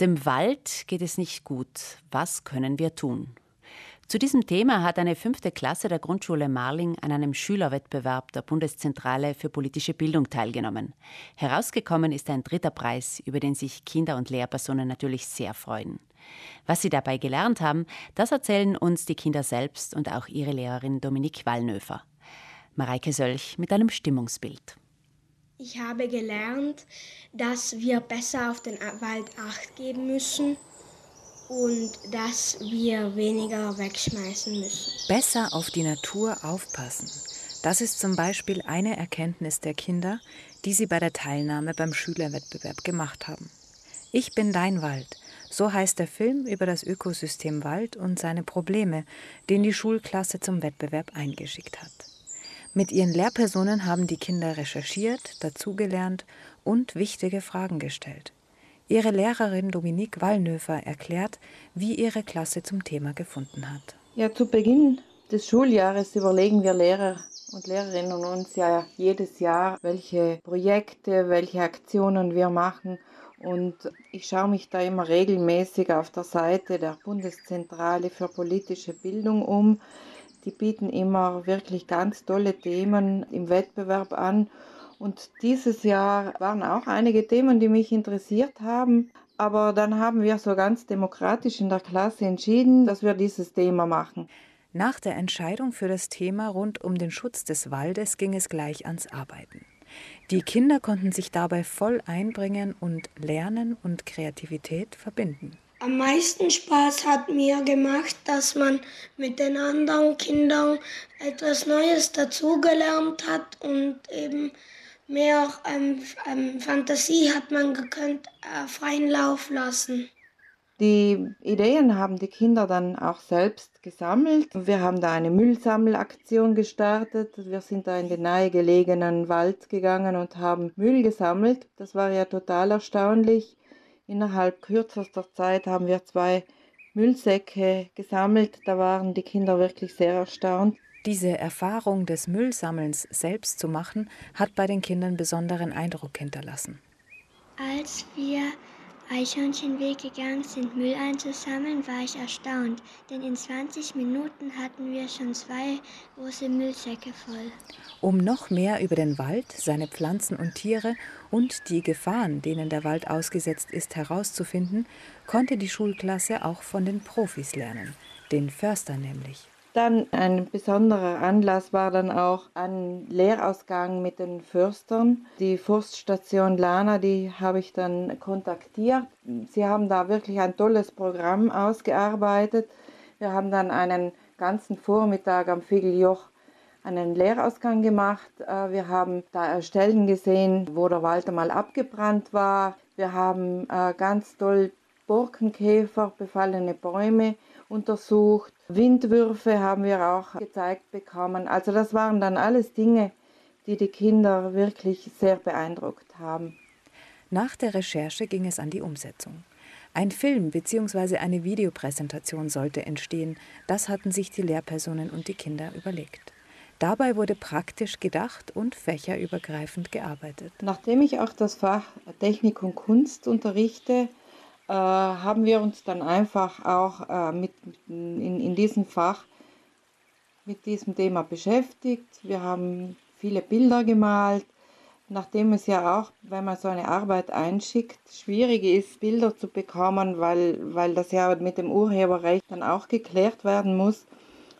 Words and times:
Dem 0.00 0.26
Wald 0.26 0.88
geht 0.88 1.02
es 1.02 1.18
nicht 1.18 1.44
gut. 1.44 1.68
Was 2.10 2.42
können 2.42 2.80
wir 2.80 2.96
tun? 2.96 3.36
Zu 4.08 4.18
diesem 4.18 4.44
Thema 4.44 4.82
hat 4.82 4.98
eine 4.98 5.14
fünfte 5.14 5.52
Klasse 5.52 5.86
der 5.86 6.00
Grundschule 6.00 6.48
Marling 6.48 6.98
an 6.98 7.12
einem 7.12 7.32
Schülerwettbewerb 7.32 8.32
der 8.32 8.42
Bundeszentrale 8.42 9.34
für 9.34 9.48
politische 9.48 9.94
Bildung 9.94 10.28
teilgenommen. 10.28 10.94
Herausgekommen 11.36 12.10
ist 12.10 12.28
ein 12.28 12.42
dritter 12.42 12.70
Preis, 12.70 13.22
über 13.24 13.38
den 13.38 13.54
sich 13.54 13.84
Kinder 13.84 14.16
und 14.16 14.30
Lehrpersonen 14.30 14.88
natürlich 14.88 15.28
sehr 15.28 15.54
freuen. 15.54 16.00
Was 16.66 16.82
sie 16.82 16.90
dabei 16.90 17.16
gelernt 17.16 17.60
haben, 17.60 17.86
das 18.16 18.32
erzählen 18.32 18.76
uns 18.76 19.06
die 19.06 19.14
Kinder 19.14 19.44
selbst 19.44 19.94
und 19.94 20.10
auch 20.10 20.26
ihre 20.26 20.50
Lehrerin 20.50 21.00
Dominique 21.00 21.46
Wallnöfer. 21.46 22.02
Mareike 22.74 23.12
Sölch 23.12 23.58
mit 23.58 23.72
einem 23.72 23.90
Stimmungsbild. 23.90 24.76
Ich 25.56 25.78
habe 25.78 26.08
gelernt, 26.08 26.84
dass 27.32 27.78
wir 27.78 28.00
besser 28.00 28.50
auf 28.50 28.60
den 28.60 28.76
Wald 28.80 29.30
acht 29.38 29.76
geben 29.76 30.08
müssen 30.08 30.56
und 31.48 31.92
dass 32.10 32.58
wir 32.60 33.14
weniger 33.14 33.78
wegschmeißen 33.78 34.58
müssen. 34.58 34.92
Besser 35.06 35.52
auf 35.52 35.70
die 35.70 35.84
Natur 35.84 36.36
aufpassen. 36.42 37.08
Das 37.62 37.80
ist 37.80 38.00
zum 38.00 38.16
Beispiel 38.16 38.62
eine 38.62 38.96
Erkenntnis 38.96 39.60
der 39.60 39.74
Kinder, 39.74 40.20
die 40.64 40.72
sie 40.72 40.86
bei 40.86 40.98
der 40.98 41.12
Teilnahme 41.12 41.72
beim 41.72 41.94
Schülerwettbewerb 41.94 42.82
gemacht 42.82 43.28
haben. 43.28 43.48
Ich 44.10 44.34
bin 44.34 44.52
dein 44.52 44.82
Wald. 44.82 45.06
So 45.50 45.72
heißt 45.72 46.00
der 46.00 46.08
Film 46.08 46.46
über 46.46 46.66
das 46.66 46.82
Ökosystem 46.82 47.62
Wald 47.62 47.96
und 47.96 48.18
seine 48.18 48.42
Probleme, 48.42 49.04
den 49.48 49.62
die 49.62 49.72
Schulklasse 49.72 50.40
zum 50.40 50.62
Wettbewerb 50.62 51.12
eingeschickt 51.14 51.80
hat. 51.80 52.13
Mit 52.76 52.90
ihren 52.90 53.12
Lehrpersonen 53.12 53.86
haben 53.86 54.08
die 54.08 54.16
Kinder 54.16 54.56
recherchiert, 54.56 55.44
dazugelernt 55.44 56.24
und 56.64 56.96
wichtige 56.96 57.40
Fragen 57.40 57.78
gestellt. 57.78 58.32
Ihre 58.88 59.10
Lehrerin 59.10 59.70
Dominique 59.70 60.20
Wallnöfer 60.20 60.84
erklärt, 60.84 61.38
wie 61.76 61.94
ihre 61.94 62.24
Klasse 62.24 62.64
zum 62.64 62.82
Thema 62.82 63.12
gefunden 63.12 63.70
hat. 63.70 63.94
Ja, 64.16 64.34
zu 64.34 64.46
Beginn 64.46 65.00
des 65.30 65.46
Schuljahres 65.46 66.16
überlegen 66.16 66.64
wir 66.64 66.74
Lehrer 66.74 67.20
und 67.52 67.68
Lehrerinnen 67.68 68.24
uns 68.24 68.56
ja 68.56 68.84
jedes 68.96 69.38
Jahr, 69.38 69.78
welche 69.82 70.40
Projekte, 70.42 71.28
welche 71.28 71.62
Aktionen 71.62 72.34
wir 72.34 72.50
machen. 72.50 72.98
Und 73.38 73.76
ich 74.10 74.26
schaue 74.26 74.48
mich 74.48 74.68
da 74.68 74.80
immer 74.80 75.06
regelmäßig 75.06 75.92
auf 75.92 76.10
der 76.10 76.24
Seite 76.24 76.80
der 76.80 76.98
Bundeszentrale 77.04 78.10
für 78.10 78.26
politische 78.26 78.94
Bildung 78.94 79.44
um 79.44 79.80
die 80.44 80.50
bieten 80.50 80.90
immer 80.90 81.46
wirklich 81.46 81.86
ganz 81.86 82.24
tolle 82.24 82.54
Themen 82.54 83.24
im 83.30 83.48
Wettbewerb 83.48 84.12
an. 84.12 84.48
Und 84.98 85.30
dieses 85.42 85.82
Jahr 85.82 86.34
waren 86.38 86.62
auch 86.62 86.86
einige 86.86 87.26
Themen, 87.26 87.60
die 87.60 87.68
mich 87.68 87.92
interessiert 87.92 88.60
haben. 88.60 89.10
Aber 89.36 89.72
dann 89.72 89.98
haben 89.98 90.22
wir 90.22 90.38
so 90.38 90.54
ganz 90.54 90.86
demokratisch 90.86 91.60
in 91.60 91.68
der 91.68 91.80
Klasse 91.80 92.24
entschieden, 92.26 92.86
dass 92.86 93.02
wir 93.02 93.14
dieses 93.14 93.52
Thema 93.52 93.86
machen. 93.86 94.28
Nach 94.72 95.00
der 95.00 95.16
Entscheidung 95.16 95.72
für 95.72 95.88
das 95.88 96.08
Thema 96.08 96.48
rund 96.48 96.82
um 96.82 96.96
den 96.96 97.10
Schutz 97.10 97.44
des 97.44 97.70
Waldes 97.70 98.16
ging 98.16 98.34
es 98.34 98.48
gleich 98.48 98.86
ans 98.86 99.06
Arbeiten. 99.06 99.64
Die 100.30 100.42
Kinder 100.42 100.80
konnten 100.80 101.12
sich 101.12 101.30
dabei 101.30 101.62
voll 101.62 102.00
einbringen 102.06 102.74
und 102.80 103.08
Lernen 103.16 103.76
und 103.82 104.06
Kreativität 104.06 104.96
verbinden. 104.96 105.52
Am 105.84 105.98
meisten 105.98 106.50
Spaß 106.50 107.06
hat 107.06 107.28
mir 107.28 107.60
gemacht, 107.62 108.16
dass 108.24 108.54
man 108.54 108.80
mit 109.18 109.38
den 109.38 109.58
anderen 109.58 110.16
Kindern 110.16 110.78
etwas 111.18 111.66
Neues 111.66 112.10
dazugelernt 112.10 113.28
hat 113.28 113.58
und 113.60 114.00
eben 114.10 114.50
mehr 115.08 115.52
ähm, 115.66 116.00
ähm, 116.26 116.58
Fantasie 116.58 117.30
hat 117.30 117.50
man 117.50 117.74
gekonnt 117.74 118.26
äh, 118.40 118.66
freien 118.66 119.10
Lauf 119.10 119.50
lassen. 119.50 120.08
Die 120.80 121.28
Ideen 121.42 121.98
haben 121.98 122.18
die 122.18 122.28
Kinder 122.28 122.66
dann 122.66 122.96
auch 122.96 123.20
selbst 123.20 123.82
gesammelt. 123.82 124.48
Wir 124.54 124.80
haben 124.80 125.02
da 125.02 125.12
eine 125.12 125.30
Müllsammelaktion 125.30 126.54
gestartet. 126.54 127.34
Wir 127.36 127.60
sind 127.60 127.86
da 127.86 127.98
in 127.98 128.08
den 128.08 128.22
nahegelegenen 128.22 129.28
Wald 129.28 129.68
gegangen 129.68 130.16
und 130.16 130.38
haben 130.38 130.72
Müll 130.76 131.02
gesammelt. 131.02 131.68
Das 131.76 131.94
war 131.94 132.10
ja 132.10 132.24
total 132.24 132.70
erstaunlich. 132.70 133.58
Innerhalb 134.06 134.60
kürzester 134.60 135.32
Zeit 135.32 135.66
haben 135.66 135.86
wir 135.86 136.04
zwei 136.04 136.44
Müllsäcke 136.92 137.90
gesammelt. 137.94 138.60
Da 138.66 138.76
waren 138.76 139.14
die 139.14 139.22
Kinder 139.22 139.58
wirklich 139.58 139.94
sehr 139.94 140.14
erstaunt. 140.14 140.76
Diese 141.06 141.36
Erfahrung 141.36 142.06
des 142.06 142.28
Müllsammelns 142.28 143.02
selbst 143.10 143.58
zu 143.58 143.68
machen, 143.68 144.10
hat 144.34 144.54
bei 144.54 144.66
den 144.66 144.80
Kindern 144.80 145.16
besonderen 145.16 145.72
Eindruck 145.72 146.18
hinterlassen. 146.18 146.80
Als 147.58 148.06
wir 148.16 148.42
Eichhörnchenweg 149.14 149.98
gegangen 149.98 150.42
sind, 150.42 150.76
Müll 150.76 150.94
einzusammeln, 150.94 151.86
war 151.86 152.02
ich 152.02 152.16
erstaunt, 152.16 152.82
denn 153.08 153.22
in 153.22 153.36
20 153.36 153.94
Minuten 153.94 154.50
hatten 154.58 154.92
wir 154.92 155.08
schon 155.08 155.32
zwei 155.34 155.78
große 156.16 156.48
Müllsäcke 156.48 157.12
voll. 157.12 157.52
Um 158.00 158.18
noch 158.18 158.50
mehr 158.50 158.82
über 158.82 158.96
den 158.96 159.16
Wald, 159.16 159.46
seine 159.52 159.86
Pflanzen 159.86 160.36
und 160.36 160.56
Tiere 160.56 160.96
und 161.30 161.68
die 161.68 161.82
Gefahren, 161.82 162.42
denen 162.42 162.68
der 162.68 162.82
Wald 162.82 163.08
ausgesetzt 163.08 163.70
ist, 163.70 163.94
herauszufinden, 163.94 164.84
konnte 165.28 165.56
die 165.56 165.68
Schulklasse 165.68 166.44
auch 166.44 166.62
von 166.62 166.84
den 166.84 167.00
Profis 167.00 167.54
lernen, 167.54 167.94
den 168.32 168.50
Förstern 168.50 169.02
nämlich. 169.02 169.48
Dann 169.74 170.06
ein 170.12 170.48
besonderer 170.50 171.20
Anlass 171.20 171.72
war 171.72 171.90
dann 171.90 172.12
auch 172.12 172.44
ein 172.54 173.08
Lehrausgang 173.08 174.02
mit 174.02 174.20
den 174.20 174.40
Förstern. 174.40 175.26
Die 175.40 175.58
Forststation 175.58 176.56
Lana, 176.56 176.98
die 176.98 177.32
habe 177.40 177.58
ich 177.58 177.72
dann 177.72 178.20
kontaktiert. 178.20 179.02
Sie 179.50 179.66
haben 179.66 179.88
da 179.88 180.08
wirklich 180.08 180.38
ein 180.38 180.56
tolles 180.56 180.92
Programm 180.92 181.50
ausgearbeitet. 181.50 182.70
Wir 183.18 183.32
haben 183.32 183.50
dann 183.50 183.72
einen 183.72 184.12
ganzen 184.38 184.76
Vormittag 184.76 185.48
am 185.48 185.60
Figeljoch 185.60 186.28
einen 186.84 187.16
Lehrausgang 187.16 187.82
gemacht. 187.82 188.30
Äh, 188.46 188.70
wir 188.70 188.86
haben 188.86 189.24
da 189.32 189.60
Stellen 189.60 190.06
gesehen, 190.06 190.68
wo 190.74 190.88
der 190.88 191.02
Wald 191.02 191.26
einmal 191.28 191.50
abgebrannt 191.50 192.32
war. 192.32 192.76
Wir 192.94 193.12
haben 193.12 193.68
äh, 193.68 193.92
ganz 193.96 194.36
toll 194.36 194.70
Borkenkäfer, 195.06 196.12
befallene 196.16 196.74
Bäume 196.74 197.36
untersucht. 197.68 198.52
Windwürfe 198.68 199.58
haben 199.58 199.84
wir 199.84 200.06
auch 200.06 200.38
gezeigt 200.38 200.90
bekommen. 200.90 201.48
Also 201.48 201.72
das 201.72 201.92
waren 201.92 202.20
dann 202.20 202.36
alles 202.36 202.72
Dinge, 202.72 203.12
die 203.66 203.76
die 203.76 203.88
Kinder 203.88 204.54
wirklich 204.54 205.10
sehr 205.18 205.36
beeindruckt 205.36 206.18
haben. 206.18 206.58
Nach 207.30 207.56
der 207.56 207.74
Recherche 207.74 208.26
ging 208.26 208.46
es 208.46 208.58
an 208.58 208.70
die 208.70 208.80
Umsetzung. 208.80 209.44
Ein 209.92 210.10
Film 210.10 210.50
bzw. 210.50 211.18
eine 211.18 211.44
Videopräsentation 211.44 212.48
sollte 212.48 212.84
entstehen. 212.84 213.36
Das 213.66 213.88
hatten 213.88 214.10
sich 214.10 214.30
die 214.30 214.42
Lehrpersonen 214.42 215.10
und 215.10 215.28
die 215.28 215.34
Kinder 215.34 215.72
überlegt. 215.74 216.32
Dabei 216.80 217.16
wurde 217.16 217.34
praktisch 217.34 218.00
gedacht 218.00 218.50
und 218.54 218.74
fächerübergreifend 218.74 219.92
gearbeitet. 219.92 220.52
Nachdem 220.60 221.00
ich 221.00 221.20
auch 221.20 221.32
das 221.32 221.54
Fach 221.54 221.84
Technik 222.18 222.62
und 222.62 222.74
Kunst 222.74 223.28
unterrichte, 223.28 224.08
äh, 224.68 224.72
haben 224.72 225.44
wir 225.44 225.60
uns 225.60 225.84
dann 225.84 226.02
einfach 226.02 226.64
auch 226.64 227.08
äh, 227.08 227.32
mit, 227.32 227.52
in, 227.88 228.40
in 228.40 228.54
diesem 228.54 228.86
Fach 228.86 229.24
mit 230.46 230.66
diesem 230.66 230.94
Thema 230.94 231.22
beschäftigt. 231.22 232.20
Wir 232.22 232.42
haben 232.42 232.96
viele 233.18 233.40
Bilder 233.40 233.82
gemalt, 233.82 234.44
nachdem 235.08 235.52
es 235.54 235.66
ja 235.66 235.98
auch, 235.98 236.12
wenn 236.22 236.44
man 236.44 236.56
so 236.56 236.68
eine 236.68 236.88
Arbeit 236.88 237.30
einschickt, 237.30 237.98
schwierig 238.10 238.62
ist, 238.64 239.00
Bilder 239.00 239.36
zu 239.36 239.48
bekommen, 239.48 240.18
weil, 240.18 240.58
weil 240.74 240.94
das 240.94 241.12
ja 241.12 241.34
mit 241.36 241.56
dem 241.58 241.70
Urheberrecht 241.70 242.44
dann 242.48 242.62
auch 242.62 242.88
geklärt 242.88 243.44
werden 243.44 243.76
muss. 243.76 244.06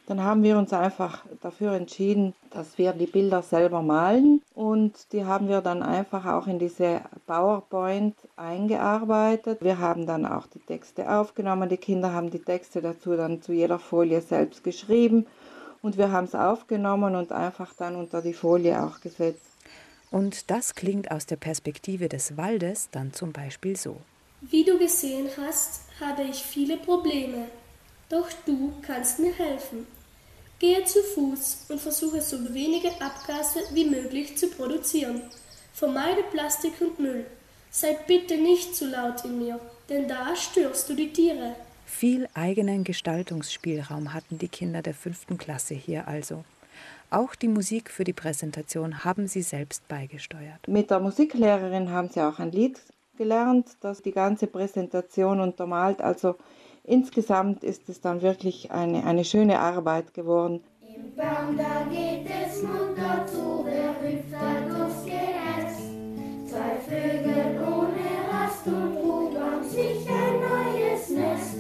Dann 0.07 0.23
haben 0.23 0.43
wir 0.43 0.59
uns 0.59 0.73
einfach 0.73 1.25
dafür 1.41 1.73
entschieden, 1.73 2.35
dass 2.51 2.77
wir 2.77 2.93
die 2.93 3.07
Bilder 3.07 3.41
selber 3.41 3.81
malen 3.81 4.43
und 4.55 5.13
die 5.13 5.25
haben 5.25 5.49
wir 5.49 5.63
dann 5.63 5.83
einfach 5.83 6.27
auch 6.27 6.47
in 6.47 6.59
diese 6.59 7.01
PowerPoint 7.27 8.15
eingearbeitet. 8.37 9.63
Wir 9.63 9.79
haben 9.79 10.07
dann 10.07 10.27
auch 10.27 10.47
die 10.47 10.59
Texte 10.59 11.11
aufgenommen, 11.11 11.71
die 11.71 11.79
Kinder 11.79 12.13
haben 12.13 12.31
die 12.31 12.43
Texte 12.43 12.83
dazu 12.83 13.17
dann 13.17 13.41
zu 13.41 13.53
jeder 13.53 13.79
Folie 13.79 14.21
selbst 14.21 14.63
geschrieben 14.63 15.27
und 15.81 15.97
wir 15.97 16.13
haben 16.13 16.25
es 16.25 16.35
aufgenommen 16.35 17.15
und 17.15 17.33
einfach 17.33 17.73
dann 17.75 17.97
unter 17.97 18.21
die 18.21 18.35
Folie 18.35 18.83
auch 18.83 19.01
gesetzt. 19.01 19.41
Und 20.11 20.51
das 20.51 20.75
klingt 20.75 21.11
aus 21.11 21.25
der 21.25 21.37
Perspektive 21.37 22.09
des 22.11 22.37
Waldes 22.37 22.89
dann 22.91 23.15
zum 23.15 23.33
Beispiel 23.33 23.77
so. 23.77 23.97
Wie 24.43 24.65
du 24.65 24.79
gesehen 24.79 25.29
hast, 25.39 25.83
habe 25.99 26.23
ich 26.23 26.43
viele 26.43 26.77
Probleme. 26.77 27.47
Doch 28.09 28.29
du 28.47 28.73
kannst 28.83 29.19
mir 29.19 29.33
helfen. 29.33 29.87
Gehe 30.59 30.85
zu 30.85 31.03
Fuß 31.03 31.67
und 31.69 31.81
versuche 31.81 32.21
so 32.21 32.37
wenige 32.55 32.91
Abgase 33.01 33.61
wie 33.73 33.85
möglich 33.85 34.37
zu 34.37 34.49
produzieren. 34.49 35.23
Vermeide 35.73 36.23
Plastik 36.31 36.81
und 36.81 36.99
Müll. 37.01 37.27
Sei 37.71 37.99
bitte 38.07 38.37
nicht 38.37 38.77
zu 38.77 38.87
laut 38.89 39.25
in 39.25 39.39
mir, 39.39 39.59
denn 39.89 40.07
da 40.07 40.37
störst 40.37 40.89
du 40.89 40.95
die 40.95 41.13
Tiere. 41.13 41.57
Viel 41.87 42.29
eigenen 42.35 42.85
Gestaltungsspielraum 42.85 44.15
hatten 44.15 44.39
die 44.39 44.49
Kinder 44.49 44.81
der 44.81 44.95
fünften 44.95 45.39
Klasse 45.39 45.75
hier 45.75 46.07
also. 46.09 46.45
Auch 47.11 47.35
die 47.35 47.49
Musik 47.49 47.91
für 47.91 48.05
die 48.05 48.13
Präsentation 48.13 49.05
haben 49.05 49.29
sie 49.29 49.43
selbst 49.43 49.87
beigesteuert. 49.89 50.67
Mit 50.67 50.91
der 50.91 51.01
Musiklehrerin 51.01 51.91
haben 51.91 52.09
sie 52.09 52.21
auch 52.21 52.39
ein 52.39 52.53
Lied 52.53 52.81
gelernt, 53.19 53.69
dass 53.81 54.03
die 54.03 54.13
ganze 54.13 54.47
Präsentation 54.47 55.41
untermalt. 55.41 56.01
Also 56.01 56.37
insgesamt 56.85 57.65
ist 57.65 57.89
es 57.89 58.01
dann 58.01 58.23
wirklich 58.23 58.71
eine, 58.71 59.05
eine 59.05 59.25
schöne 59.25 59.59
Arbeit 59.59 60.15
geworden. 60.15 60.63
Im 60.83 61.15
Baum, 61.17 61.57
da 61.57 61.87
geht 61.91 62.27
es 62.27 62.63
munter 62.63 63.27
zu, 63.27 63.65
wer 63.65 64.01
hüpft 64.01 64.33
da 64.33 64.61
durchs 64.69 65.05
Geäst. 65.05 65.91
Zwei 66.47 66.77
Vögel 66.87 67.63
ohne 67.67 68.31
Rast 68.31 68.67
und 68.67 68.97
rufen 68.97 69.65
sich 69.69 70.09
ein 70.09 70.41
neues 70.41 71.11
Nest. 71.11 71.57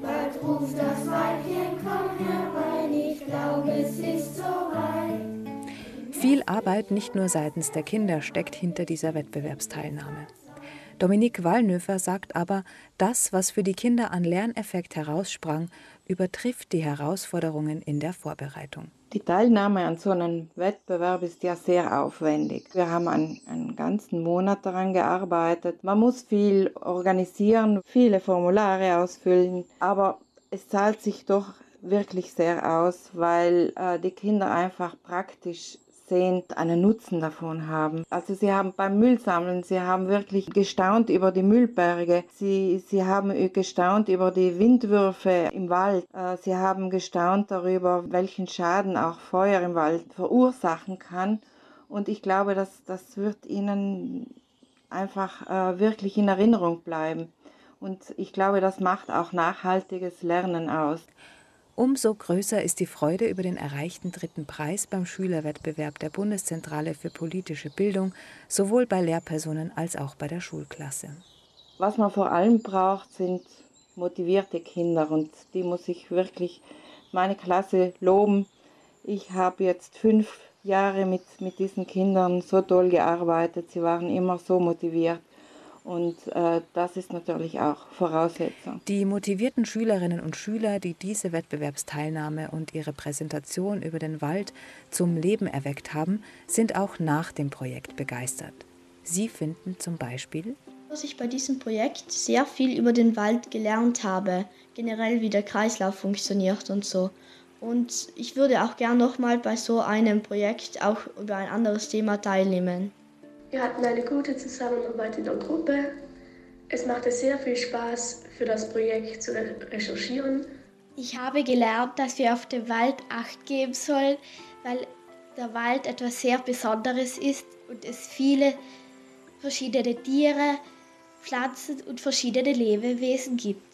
Bald 0.00 0.42
ruft 0.42 0.78
das 0.78 1.06
Weibchen, 1.06 1.78
komm 1.82 2.26
herein, 2.26 2.92
ich 2.92 3.24
glaube, 3.26 3.72
es 3.72 3.98
ist 3.98 4.36
soweit. 4.36 5.20
Viel 6.10 6.42
Arbeit 6.46 6.90
nicht 6.90 7.14
nur 7.14 7.28
seitens 7.28 7.72
der 7.72 7.82
Kinder 7.82 8.22
steckt 8.22 8.54
hinter 8.54 8.84
dieser 8.84 9.14
Wettbewerbsteilnahme. 9.14 10.26
Dominique 10.98 11.44
Wallnöfer 11.44 11.98
sagt 11.98 12.36
aber, 12.36 12.64
das, 12.98 13.32
was 13.32 13.50
für 13.50 13.62
die 13.62 13.74
Kinder 13.74 14.12
an 14.12 14.24
Lerneffekt 14.24 14.96
heraussprang, 14.96 15.68
übertrifft 16.06 16.72
die 16.72 16.82
Herausforderungen 16.82 17.82
in 17.82 18.00
der 18.00 18.12
Vorbereitung. 18.12 18.90
Die 19.12 19.20
Teilnahme 19.20 19.84
an 19.84 19.98
so 19.98 20.10
einem 20.10 20.48
Wettbewerb 20.56 21.22
ist 21.22 21.42
ja 21.42 21.54
sehr 21.54 22.02
aufwendig. 22.02 22.74
Wir 22.74 22.88
haben 22.88 23.08
einen, 23.08 23.40
einen, 23.46 23.76
ganzen 23.76 24.22
Monat 24.22 24.64
daran 24.64 24.94
gearbeitet. 24.94 25.84
Man 25.84 25.98
muss 25.98 26.22
viel 26.22 26.70
organisieren, 26.74 27.82
viele 27.84 28.20
Formulare 28.20 28.98
ausfüllen, 28.98 29.64
aber 29.80 30.18
es 30.50 30.68
zahlt 30.68 31.02
sich 31.02 31.26
doch 31.26 31.54
wirklich 31.82 32.32
sehr 32.32 32.78
aus, 32.80 33.10
weil 33.12 33.72
äh, 33.76 33.98
die 33.98 34.12
Kinder 34.12 34.50
einfach 34.50 34.96
praktisch 35.02 35.76
sehen, 36.12 36.42
einen 36.54 36.82
Nutzen 36.82 37.20
davon 37.20 37.68
haben. 37.68 38.04
Also 38.10 38.34
sie 38.34 38.52
haben 38.52 38.74
beim 38.76 38.98
Müllsammeln, 38.98 39.62
sie 39.62 39.80
haben 39.80 40.08
wirklich 40.08 40.46
gestaunt 40.46 41.08
über 41.08 41.32
die 41.32 41.42
Müllberge, 41.42 42.24
sie, 42.34 42.82
sie 42.86 43.04
haben 43.04 43.32
gestaunt 43.54 44.10
über 44.10 44.30
die 44.30 44.58
Windwürfe 44.58 45.48
im 45.52 45.70
Wald, 45.70 46.04
äh, 46.12 46.36
sie 46.36 46.54
haben 46.54 46.90
gestaunt 46.90 47.50
darüber, 47.50 48.04
welchen 48.08 48.46
Schaden 48.46 48.98
auch 48.98 49.20
Feuer 49.20 49.62
im 49.62 49.74
Wald 49.74 50.12
verursachen 50.12 50.98
kann. 50.98 51.40
Und 51.88 52.08
ich 52.08 52.20
glaube, 52.20 52.54
dass 52.54 52.84
das 52.84 53.16
wird 53.16 53.46
ihnen 53.46 54.26
einfach 54.90 55.46
äh, 55.48 55.78
wirklich 55.78 56.18
in 56.18 56.28
Erinnerung 56.28 56.82
bleiben. 56.82 57.32
Und 57.80 58.14
ich 58.18 58.34
glaube, 58.34 58.60
das 58.60 58.80
macht 58.80 59.10
auch 59.10 59.32
nachhaltiges 59.32 60.22
Lernen 60.22 60.68
aus. 60.68 61.00
Umso 61.74 62.14
größer 62.14 62.62
ist 62.62 62.80
die 62.80 62.86
Freude 62.86 63.26
über 63.26 63.42
den 63.42 63.56
erreichten 63.56 64.12
dritten 64.12 64.44
Preis 64.44 64.86
beim 64.86 65.06
Schülerwettbewerb 65.06 65.98
der 65.98 66.10
Bundeszentrale 66.10 66.92
für 66.92 67.08
politische 67.08 67.70
Bildung, 67.70 68.12
sowohl 68.46 68.84
bei 68.84 69.00
Lehrpersonen 69.00 69.72
als 69.74 69.96
auch 69.96 70.14
bei 70.14 70.28
der 70.28 70.40
Schulklasse. 70.40 71.08
Was 71.78 71.96
man 71.96 72.10
vor 72.10 72.30
allem 72.30 72.60
braucht, 72.62 73.14
sind 73.14 73.42
motivierte 73.96 74.60
Kinder 74.60 75.10
und 75.10 75.30
die 75.54 75.62
muss 75.62 75.88
ich 75.88 76.10
wirklich 76.10 76.60
meine 77.10 77.36
Klasse 77.36 77.94
loben. 78.00 78.46
Ich 79.02 79.30
habe 79.30 79.64
jetzt 79.64 79.96
fünf 79.96 80.40
Jahre 80.62 81.06
mit, 81.06 81.22
mit 81.40 81.58
diesen 81.58 81.86
Kindern 81.86 82.42
so 82.42 82.60
toll 82.60 82.90
gearbeitet. 82.90 83.70
Sie 83.70 83.82
waren 83.82 84.14
immer 84.14 84.38
so 84.38 84.60
motiviert. 84.60 85.20
Und 85.84 86.16
äh, 86.28 86.60
das 86.74 86.96
ist 86.96 87.12
natürlich 87.12 87.58
auch 87.58 87.88
Voraussetzung. 87.88 88.80
Die 88.86 89.04
motivierten 89.04 89.64
Schülerinnen 89.64 90.20
und 90.20 90.36
Schüler, 90.36 90.78
die 90.78 90.94
diese 90.94 91.32
Wettbewerbsteilnahme 91.32 92.50
und 92.52 92.72
ihre 92.72 92.92
Präsentation 92.92 93.82
über 93.82 93.98
den 93.98 94.22
Wald 94.22 94.52
zum 94.90 95.16
Leben 95.16 95.48
erweckt 95.48 95.92
haben, 95.92 96.22
sind 96.46 96.76
auch 96.76 97.00
nach 97.00 97.32
dem 97.32 97.50
Projekt 97.50 97.96
begeistert. 97.96 98.54
Sie 99.02 99.28
finden 99.28 99.76
zum 99.78 99.96
Beispiel, 99.96 100.54
dass 100.88 101.04
ich 101.04 101.16
bei 101.16 101.26
diesem 101.26 101.58
Projekt 101.58 102.12
sehr 102.12 102.44
viel 102.44 102.78
über 102.78 102.92
den 102.92 103.16
Wald 103.16 103.50
gelernt 103.50 104.04
habe, 104.04 104.44
generell 104.74 105.22
wie 105.22 105.30
der 105.30 105.42
Kreislauf 105.42 105.94
funktioniert 105.94 106.68
und 106.68 106.84
so. 106.84 107.10
Und 107.60 108.08
ich 108.14 108.36
würde 108.36 108.62
auch 108.62 108.76
gern 108.76 108.98
nochmal 108.98 109.38
bei 109.38 109.56
so 109.56 109.80
einem 109.80 110.22
Projekt 110.22 110.84
auch 110.84 110.98
über 111.18 111.36
ein 111.36 111.48
anderes 111.48 111.88
Thema 111.88 112.20
teilnehmen. 112.20 112.92
Wir 113.52 113.62
hatten 113.62 113.84
eine 113.84 114.02
gute 114.02 114.34
Zusammenarbeit 114.34 115.18
in 115.18 115.24
der 115.24 115.36
Gruppe. 115.36 115.92
Es 116.70 116.86
machte 116.86 117.12
sehr 117.12 117.38
viel 117.38 117.54
Spaß, 117.54 118.22
für 118.38 118.46
das 118.46 118.72
Projekt 118.72 119.22
zu 119.22 119.32
recherchieren. 119.70 120.46
Ich 120.96 121.18
habe 121.18 121.44
gelernt, 121.44 121.98
dass 121.98 122.16
wir 122.16 122.32
auf 122.32 122.46
den 122.46 122.66
Wald 122.70 122.96
Acht 123.10 123.44
geben 123.44 123.74
sollen, 123.74 124.16
weil 124.64 124.86
der 125.36 125.52
Wald 125.52 125.86
etwas 125.86 126.22
sehr 126.22 126.38
Besonderes 126.38 127.18
ist 127.18 127.44
und 127.68 127.84
es 127.84 128.06
viele 128.06 128.54
verschiedene 129.40 130.02
Tiere, 130.02 130.56
Pflanzen 131.20 131.82
und 131.82 132.00
verschiedene 132.00 132.54
Lebewesen 132.54 133.36
gibt. 133.36 133.71